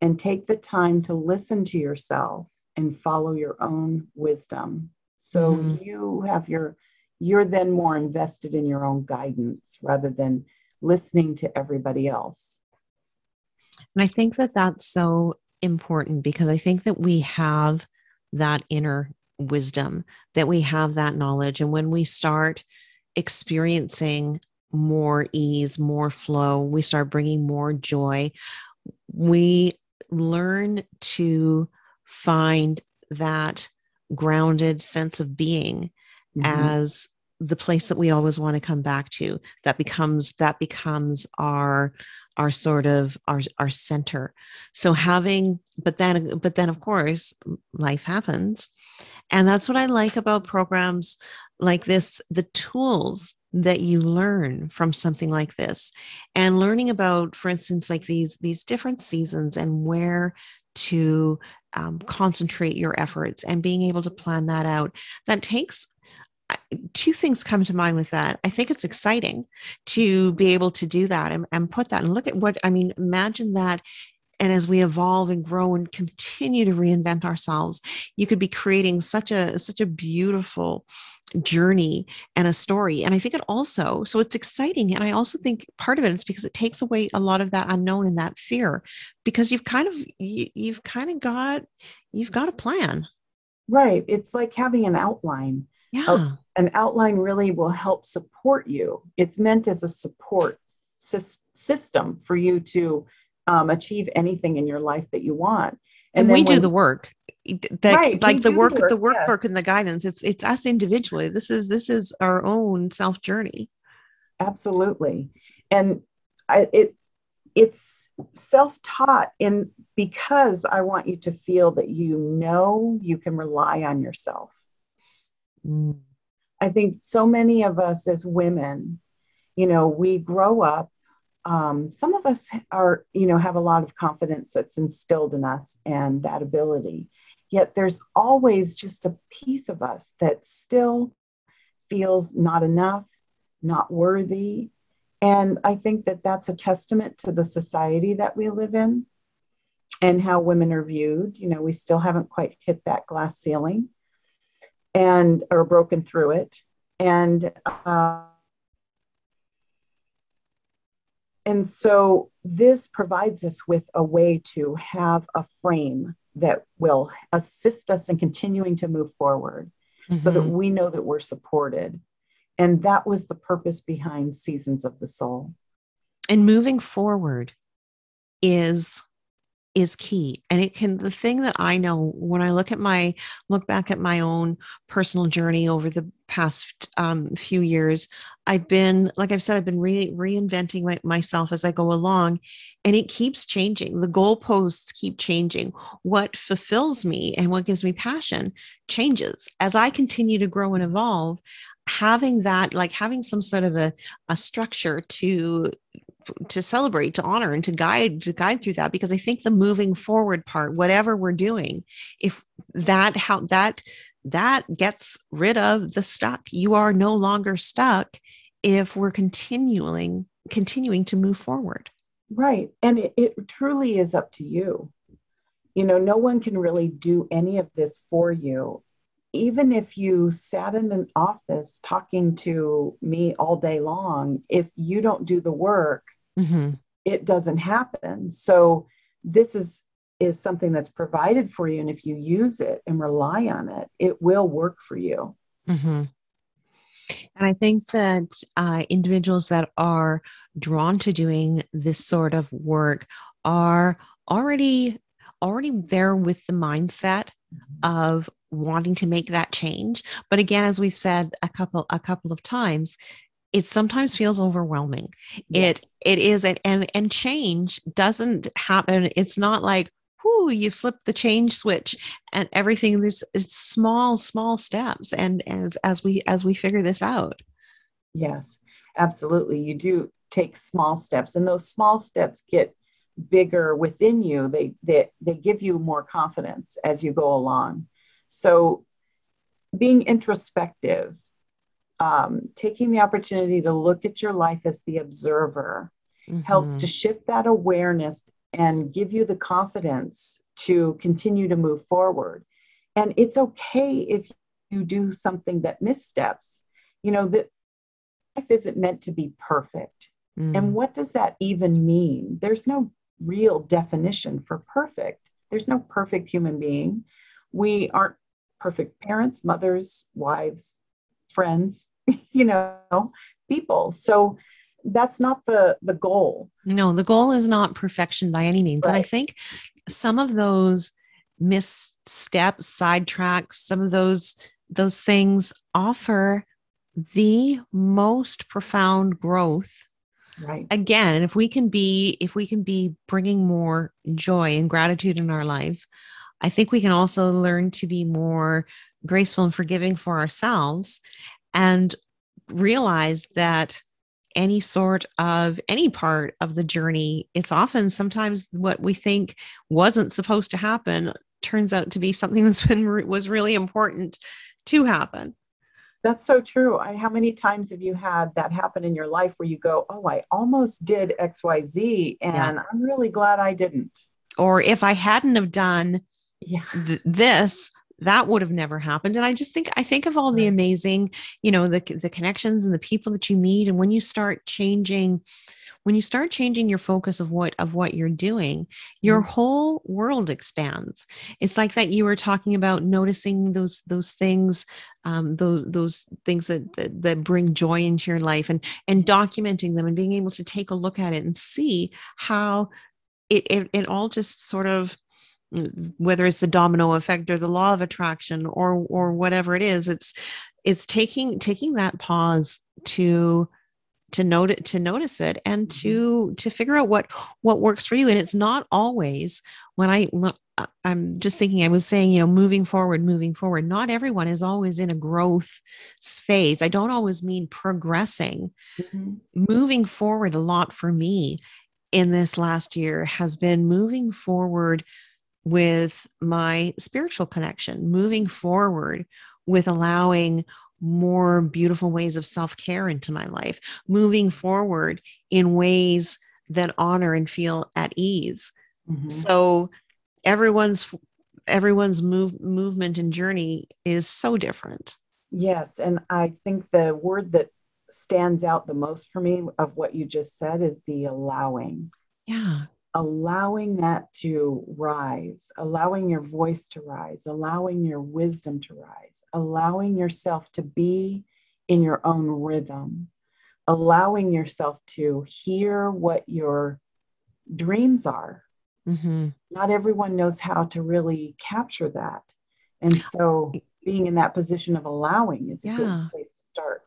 [0.00, 4.90] and take the time to listen to yourself and follow your own wisdom.
[5.20, 5.82] So mm-hmm.
[5.82, 6.76] you have your,
[7.18, 10.44] you're then more invested in your own guidance rather than
[10.82, 12.58] listening to everybody else.
[13.96, 17.86] And I think that that's so important because I think that we have
[18.34, 21.62] that inner wisdom, that we have that knowledge.
[21.62, 22.64] And when we start
[23.16, 24.40] experiencing
[24.72, 28.30] more ease, more flow, we start bringing more joy,
[29.12, 29.72] we
[30.10, 31.68] learn to
[32.04, 33.68] find that
[34.14, 35.90] grounded sense of being
[36.36, 36.44] mm-hmm.
[36.44, 37.08] as
[37.40, 39.40] the place that we always want to come back to.
[39.64, 41.92] That becomes that becomes our
[42.36, 44.32] our sort of our our center.
[44.72, 47.34] So having but then but then of course
[47.72, 48.70] life happens.
[49.30, 51.18] And that's what i like about programs
[51.60, 55.92] like this the tools that you learn from something like this
[56.34, 60.34] and learning about for instance like these these different seasons and where
[60.74, 61.38] to
[61.74, 64.94] um, concentrate your efforts and being able to plan that out
[65.26, 65.86] that takes
[66.92, 68.38] two things come to mind with that.
[68.44, 69.46] I think it's exciting
[69.86, 72.70] to be able to do that and, and put that and look at what I
[72.70, 72.92] mean.
[72.98, 73.80] Imagine that
[74.40, 77.80] and as we evolve and grow and continue to reinvent ourselves
[78.16, 80.84] you could be creating such a such a beautiful
[81.42, 85.38] journey and a story and i think it also so it's exciting and i also
[85.38, 88.18] think part of it is because it takes away a lot of that unknown and
[88.18, 88.82] that fear
[89.24, 91.62] because you've kind of you, you've kind of got
[92.12, 93.06] you've got a plan
[93.68, 96.32] right it's like having an outline yeah.
[96.56, 99.02] an outline really will help support you.
[99.16, 100.58] It's meant as a support
[100.98, 103.06] system for you to
[103.46, 105.78] um, achieve anything in your life that you want.
[106.14, 107.12] And, and we do the work.
[107.82, 109.28] That, right, like the work, the work, the work, yes.
[109.28, 110.04] work, and the guidance.
[110.04, 111.28] It's it's us individually.
[111.28, 113.68] This is this is our own self journey.
[114.40, 115.30] Absolutely,
[115.70, 116.00] and
[116.48, 116.94] I, it
[117.54, 123.36] it's self taught in because I want you to feel that you know you can
[123.36, 124.50] rely on yourself
[125.66, 125.96] Mm.
[126.60, 129.00] I think so many of us as women,
[129.56, 130.90] you know, we grow up.
[131.46, 135.44] Um, some of us are, you know, have a lot of confidence that's instilled in
[135.44, 137.08] us and that ability.
[137.50, 141.14] Yet there's always just a piece of us that still
[141.90, 143.04] feels not enough,
[143.62, 144.70] not worthy.
[145.20, 149.06] And I think that that's a testament to the society that we live in
[150.00, 151.38] and how women are viewed.
[151.38, 153.90] You know, we still haven't quite hit that glass ceiling
[154.94, 156.62] and or broken through it
[156.98, 158.22] and uh,
[161.46, 167.90] and so this provides us with a way to have a frame that will assist
[167.90, 169.70] us in continuing to move forward
[170.10, 170.16] mm-hmm.
[170.16, 170.52] so that mm-hmm.
[170.52, 172.00] we know that we're supported
[172.56, 175.54] and that was the purpose behind seasons of the soul
[176.28, 177.52] and moving forward
[178.42, 179.02] is
[179.74, 183.12] is key and it can the thing that i know when i look at my
[183.48, 184.56] look back at my own
[184.88, 188.08] personal journey over the past um, few years
[188.46, 192.38] i've been like i've said i've been re- reinventing my, myself as i go along
[192.84, 194.00] and it keeps changing.
[194.00, 195.72] The goalposts keep changing.
[196.02, 198.52] What fulfills me and what gives me passion
[198.88, 199.48] changes.
[199.60, 201.40] As i continue to grow and evolve
[201.86, 203.92] having that like having some sort of a,
[204.30, 205.70] a structure to
[206.48, 209.50] to celebrate to honor and to guide to guide through that because i think the
[209.50, 211.84] moving forward part whatever we're doing
[212.20, 213.82] if that how that
[214.24, 218.18] that gets rid of the stuck you are no longer stuck
[218.62, 221.90] if we're continuing continuing to move forward.
[222.30, 222.70] Right.
[222.82, 224.90] And it, it truly is up to you.
[225.74, 228.82] You know no one can really do any of this for you.
[229.32, 235.00] Even if you sat in an office talking to me all day long, if you
[235.00, 236.04] don't do the work,
[236.38, 236.70] mm-hmm.
[237.04, 238.32] it doesn't happen.
[238.32, 238.86] So
[239.22, 239.82] this is
[240.20, 243.88] is something that's provided for you, and if you use it and rely on it,
[243.98, 245.34] it will work for you.
[245.68, 246.04] Mm-hmm.
[247.36, 250.22] And I think that uh, individuals that are
[250.58, 253.06] drawn to doing this sort of work
[253.44, 253.98] are
[254.30, 254.98] already
[255.42, 257.90] already there with the mindset mm-hmm.
[257.90, 262.32] of wanting to make that change but again as we've said a couple a couple
[262.32, 262.96] of times
[263.54, 265.14] it sometimes feels overwhelming.
[265.48, 265.78] Yes.
[265.78, 269.10] it it is and, and and change doesn't happen.
[269.16, 269.90] It's not like
[270.22, 271.96] whoo you flip the change switch
[272.32, 277.00] and everything is it's small small steps and as as we as we figure this
[277.00, 277.40] out.
[278.12, 278.58] Yes
[278.96, 279.60] absolutely.
[279.60, 282.74] You do take small steps and those small steps get
[283.30, 284.48] bigger within you.
[284.48, 287.86] They they, they give you more confidence as you go along.
[288.26, 288.84] So,
[289.76, 291.16] being introspective,
[292.00, 295.92] um, taking the opportunity to look at your life as the observer
[296.28, 296.40] mm-hmm.
[296.40, 298.22] helps to shift that awareness
[298.52, 302.44] and give you the confidence to continue to move forward.
[302.96, 304.30] And it's okay if
[304.70, 306.62] you do something that missteps.
[307.02, 307.48] You know, that
[308.36, 310.10] life isn't meant to be perfect.
[310.38, 310.56] Mm.
[310.56, 312.38] And what does that even mean?
[312.40, 312.90] There's no
[313.20, 315.20] real definition for perfect.
[315.50, 317.04] There's no perfect human being.
[317.52, 318.16] We aren't
[318.60, 320.78] perfect parents, mothers, wives,
[321.34, 321.88] friends,
[322.32, 323.12] you know,
[323.48, 323.92] people.
[323.92, 324.38] So
[324.84, 326.50] that's not the the goal.
[326.64, 328.82] No, the goal is not perfection by any means.
[328.84, 328.96] Right.
[328.96, 329.34] And I think
[329.88, 330.92] some of those
[331.38, 334.36] missteps, sidetracks, some of those
[334.70, 336.44] those things offer
[337.12, 339.84] the most profound growth
[340.40, 345.18] right again if we can be if we can be bringing more joy and gratitude
[345.18, 345.86] in our life
[346.40, 348.66] I think we can also learn to be more
[349.06, 351.00] graceful and forgiving for ourselves
[351.52, 351.94] and
[352.48, 353.82] realize that
[354.34, 359.36] any sort of any part of the journey it's often sometimes what we think
[359.70, 364.18] wasn't supposed to happen turns out to be something that's been was really important
[364.66, 365.34] to happen
[366.02, 369.34] that's so true I, how many times have you had that happen in your life
[369.36, 372.62] where you go oh i almost did xyz and yeah.
[372.72, 376.00] i'm really glad i didn't or if i hadn't have done
[376.40, 376.64] yeah.
[376.86, 377.70] th- this
[378.00, 379.16] that would have never happened.
[379.16, 381.10] And i just think i think of all the amazing
[381.42, 384.46] you know the the connections and the people that you meet and when you start
[384.46, 385.20] changing
[385.84, 388.66] when you start changing your focus of what of what you're doing
[389.02, 389.30] your mm-hmm.
[389.30, 391.06] whole world expands.
[391.40, 394.66] It's like that you were talking about noticing those those things
[395.04, 399.76] um, those those things that, that, that bring joy into your life and and documenting
[399.76, 402.70] them and being able to take a look at it and see how
[403.30, 404.96] it, it, it all just sort of
[405.98, 409.88] whether it's the domino effect or the law of attraction or or whatever it is
[409.88, 410.14] it's
[410.64, 413.48] it's taking taking that pause to
[414.12, 415.80] to note it to notice it and mm-hmm.
[415.80, 417.10] to to figure out what
[417.42, 419.42] what works for you and it's not always
[419.74, 420.08] when i
[420.84, 424.42] i'm just thinking i was saying you know moving forward moving forward not everyone is
[424.42, 425.60] always in a growth
[426.00, 428.50] phase i don't always mean progressing
[428.80, 429.14] mm-hmm.
[429.34, 431.40] moving forward a lot for me
[431.90, 434.84] in this last year has been moving forward
[435.44, 439.06] with my spiritual connection, moving forward
[439.46, 440.44] with allowing
[440.80, 446.18] more beautiful ways of self care into my life, moving forward in ways
[446.50, 448.52] that honor and feel at ease.
[448.88, 449.10] Mm-hmm.
[449.10, 449.70] So
[450.24, 450.92] everyone's
[451.46, 454.96] everyone's move, movement and journey is so different.
[455.30, 457.48] Yes, and I think the word that
[457.90, 461.90] stands out the most for me of what you just said is the allowing.
[462.26, 469.22] Yeah allowing that to rise, allowing your voice to rise, allowing your wisdom to rise,
[469.32, 471.24] allowing yourself to be
[471.66, 473.08] in your own rhythm,
[473.66, 476.78] allowing yourself to hear what your
[477.54, 478.44] dreams are.
[478.88, 479.28] Mm-hmm.
[479.50, 482.22] Not everyone knows how to really capture that.
[482.80, 483.50] And so
[483.84, 485.76] being in that position of allowing is a yeah.
[485.76, 486.82] good place to start.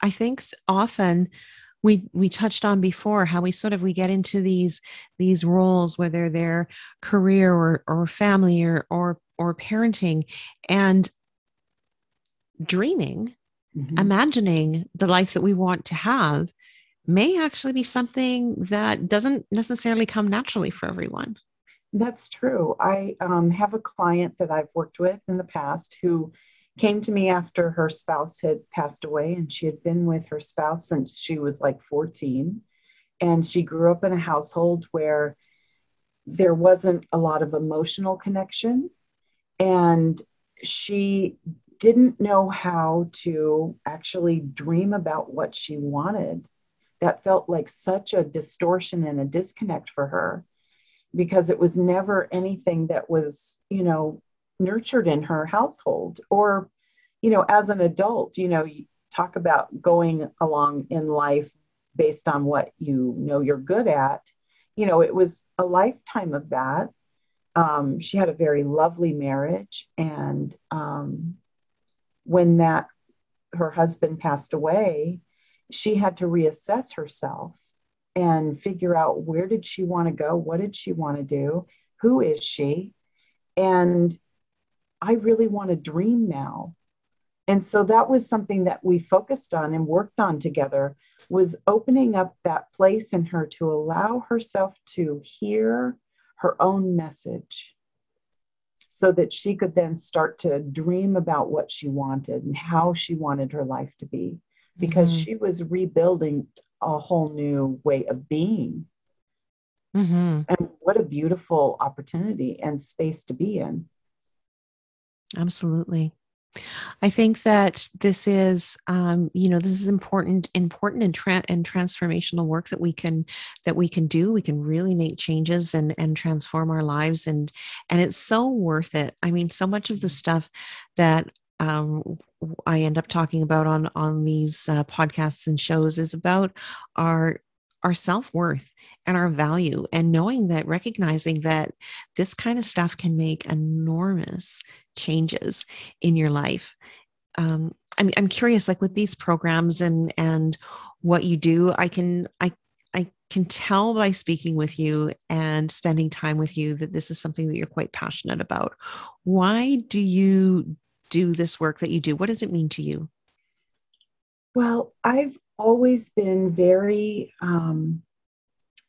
[0.00, 1.28] I think often
[1.82, 4.80] we we touched on before how we sort of we get into these
[5.18, 6.68] these roles whether they're
[7.00, 10.24] career or or family or or or parenting
[10.68, 11.10] and
[12.62, 13.34] dreaming
[13.76, 13.98] mm-hmm.
[13.98, 16.52] imagining the life that we want to have
[17.06, 21.36] may actually be something that doesn't necessarily come naturally for everyone.
[21.92, 22.76] That's true.
[22.78, 26.32] I um, have a client that I've worked with in the past who
[26.78, 30.40] came to me after her spouse had passed away, and she had been with her
[30.40, 32.62] spouse since she was like 14.
[33.20, 35.36] And she grew up in a household where
[36.26, 38.90] there wasn't a lot of emotional connection.
[39.58, 40.20] And
[40.62, 41.36] she
[41.78, 46.46] didn't know how to actually dream about what she wanted.
[47.00, 50.44] That felt like such a distortion and a disconnect for her
[51.14, 54.22] because it was never anything that was, you know,
[54.62, 56.70] nurtured in her household or,
[57.20, 61.50] you know, as an adult, you know, you talk about going along in life
[61.94, 64.22] based on what you know you're good at.
[64.76, 66.88] You know, it was a lifetime of that.
[67.54, 69.86] Um, she had a very lovely marriage.
[69.98, 71.34] And um,
[72.24, 72.86] when that,
[73.52, 75.20] her husband passed away,
[75.70, 77.52] she had to reassess herself
[78.14, 81.66] and figure out where did she want to go what did she want to do
[82.00, 82.92] who is she
[83.56, 84.18] and
[85.02, 86.74] i really want to dream now
[87.48, 90.96] and so that was something that we focused on and worked on together
[91.28, 95.98] was opening up that place in her to allow herself to hear
[96.36, 97.74] her own message
[98.88, 103.14] so that she could then start to dream about what she wanted and how she
[103.14, 104.38] wanted her life to be
[104.78, 105.24] because mm-hmm.
[105.24, 106.46] she was rebuilding
[106.82, 108.86] a whole new way of being.
[109.96, 110.42] Mm-hmm.
[110.48, 113.88] And what a beautiful opportunity and space to be in.
[115.36, 116.12] Absolutely.
[117.02, 121.68] I think that this is, um, you know, this is important, important and, tra- and
[121.68, 123.24] transformational work that we can
[123.64, 124.32] that we can do.
[124.32, 127.52] We can really make changes and and transform our lives, and
[127.90, 129.14] and it's so worth it.
[129.22, 130.50] I mean, so much of the stuff
[130.96, 131.28] that
[131.60, 132.02] um,
[132.66, 136.52] I end up talking about on on these uh, podcasts and shows is about
[136.96, 137.40] our
[137.84, 138.70] our self-worth
[139.06, 141.72] and our value and knowing that recognizing that
[142.16, 144.62] this kind of stuff can make enormous
[144.96, 145.66] changes
[146.00, 146.74] in your life
[147.38, 150.56] um, I'm, I'm curious like with these programs and and
[151.00, 152.52] what you do i can i
[152.94, 157.20] i can tell by speaking with you and spending time with you that this is
[157.20, 158.74] something that you're quite passionate about
[159.24, 160.76] why do you
[161.12, 162.16] do this work that you do?
[162.16, 163.08] What does it mean to you?
[164.54, 168.02] Well, I've always been very um,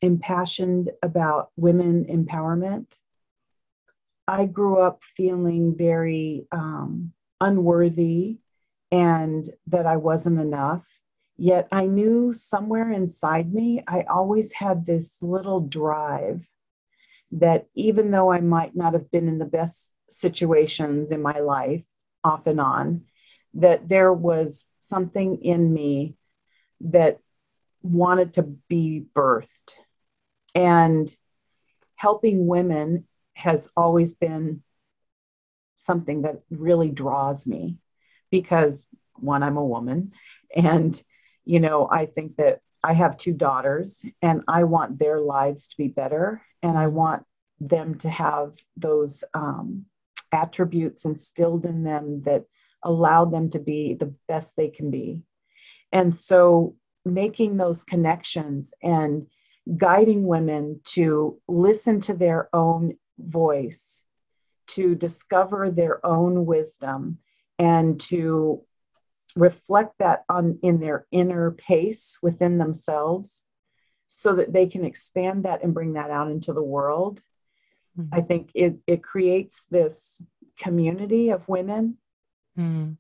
[0.02, 2.88] impassioned about women empowerment.
[4.28, 8.38] I grew up feeling very um, unworthy
[8.92, 10.84] and that I wasn't enough.
[11.36, 16.46] Yet I knew somewhere inside me, I always had this little drive
[17.32, 21.84] that even though I might not have been in the best situations in my life,
[22.24, 23.06] off and on,
[23.56, 26.16] that there was something in me
[26.82, 27.20] that
[27.82, 29.48] wanted to be birthed.
[30.56, 31.14] And
[31.96, 33.06] helping women
[33.36, 34.64] has always been
[35.76, 37.78] something that really draws me
[38.32, 40.12] because one, I'm a woman.
[40.56, 41.02] And,
[41.46, 45.78] you know, I think that I have two daughters and I want their lives to
[45.78, 46.42] be better.
[46.62, 47.24] And I want
[47.60, 49.86] them to have those um,
[50.32, 52.46] attributes instilled in them that
[52.84, 55.22] allow them to be the best they can be.
[55.92, 56.76] And so
[57.06, 59.28] making those connections and
[59.78, 64.04] guiding women to listen to their own voice,
[64.68, 67.20] to discover their own wisdom,
[67.60, 68.62] and to
[69.36, 73.42] reflect that on in their inner pace within themselves
[74.06, 77.22] so that they can expand that and bring that out into the world
[77.98, 78.16] Mm-hmm.
[78.16, 80.22] I think it, it creates this
[80.58, 81.98] community of women
[82.58, 82.98] mm.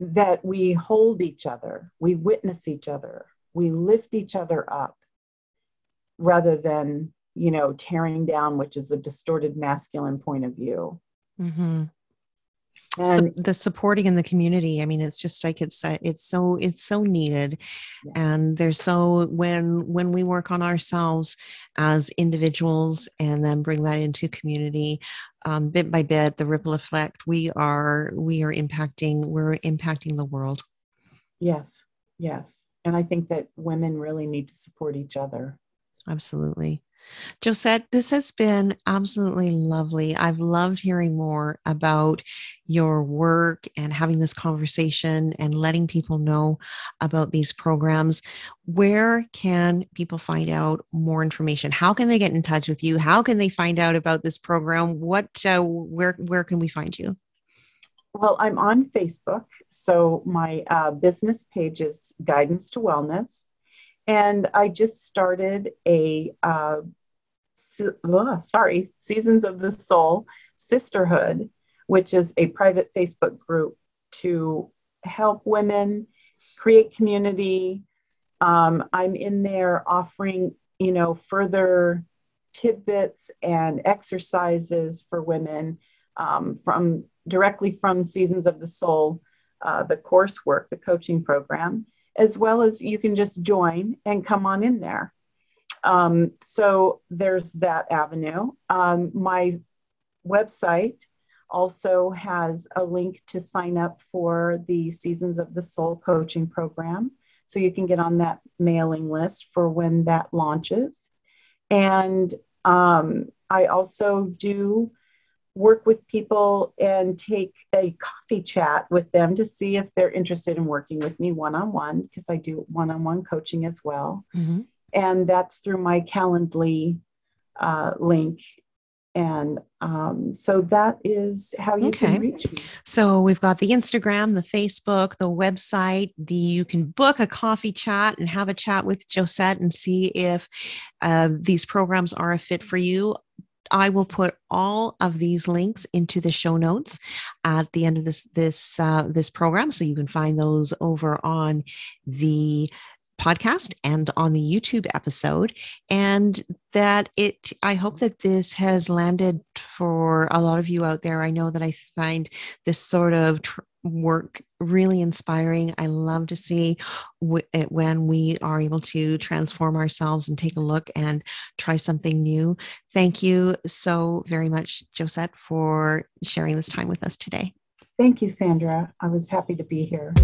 [0.00, 4.96] that we hold each other, we witness each other, we lift each other up
[6.16, 11.00] rather than, you know, tearing down, which is a distorted masculine point of view.
[11.40, 11.84] Mm-hmm.
[12.98, 16.56] And so the supporting in the community i mean it's just like it's it's so
[16.60, 17.58] it's so needed.
[18.04, 18.12] Yeah.
[18.16, 21.36] and there's so when when we work on ourselves
[21.76, 25.00] as individuals and then bring that into community
[25.44, 30.24] um, bit by bit the ripple effect we are we are impacting we're impacting the
[30.24, 30.62] world.
[31.40, 31.82] Yes
[32.18, 32.64] yes.
[32.84, 35.58] And i think that women really need to support each other.
[36.08, 36.82] Absolutely
[37.44, 40.16] Josette, this has been absolutely lovely.
[40.16, 42.22] I've loved hearing more about
[42.66, 46.58] your work and having this conversation and letting people know
[47.00, 48.22] about these programs.
[48.66, 51.72] Where can people find out more information?
[51.72, 52.98] How can they get in touch with you?
[52.98, 55.00] How can they find out about this program?
[55.00, 57.16] What, uh, where, where can we find you?
[58.14, 59.44] Well, I'm on Facebook.
[59.70, 63.44] So my uh, business page is Guidance to Wellness.
[64.06, 66.78] And I just started a, uh,
[68.04, 71.50] oh, sorry, Seasons of the Soul Sisterhood,
[71.86, 73.76] which is a private Facebook group
[74.10, 74.70] to
[75.04, 76.06] help women
[76.56, 77.82] create community.
[78.40, 82.04] Um, I'm in there offering, you know, further
[82.52, 85.78] tidbits and exercises for women
[86.16, 89.22] um, from directly from Seasons of the Soul,
[89.62, 91.86] uh, the coursework, the coaching program,
[92.16, 95.12] as well as you can just join and come on in there.
[95.84, 98.52] Um, so there's that avenue.
[98.68, 99.58] Um, my
[100.26, 101.00] website
[101.50, 107.12] also has a link to sign up for the Seasons of the Soul coaching program.
[107.46, 111.08] So you can get on that mailing list for when that launches.
[111.70, 112.32] And
[112.64, 114.90] um, I also do
[115.54, 120.56] work with people and take a coffee chat with them to see if they're interested
[120.56, 123.80] in working with me one on one, because I do one on one coaching as
[123.82, 124.24] well.
[124.36, 124.60] Mm-hmm.
[124.92, 126.98] And that's through my Calendly
[127.58, 128.40] uh, link.
[129.14, 132.06] And um, so that is how you okay.
[132.06, 132.62] can reach me.
[132.84, 136.12] So we've got the Instagram, the Facebook, the website.
[136.18, 140.06] The you can book a coffee chat and have a chat with Josette and see
[140.06, 140.48] if
[141.02, 143.16] uh, these programs are a fit for you.
[143.70, 146.98] I will put all of these links into the show notes
[147.44, 151.18] at the end of this this uh, this program, so you can find those over
[151.24, 151.64] on
[152.06, 152.70] the
[153.20, 155.54] podcast and on the YouTube episode.
[155.90, 156.40] And
[156.72, 161.22] that it, I hope that this has landed for a lot of you out there.
[161.22, 162.28] I know that I find
[162.64, 165.74] this sort of tr- work really inspiring.
[165.78, 166.76] I love to see
[167.20, 171.22] w- when we are able to transform ourselves and take a look and
[171.56, 172.56] try something new.
[172.92, 177.54] Thank you so very much, Josette, for sharing this time with us today.
[177.98, 178.92] Thank you, Sandra.
[179.00, 180.14] I was happy to be here.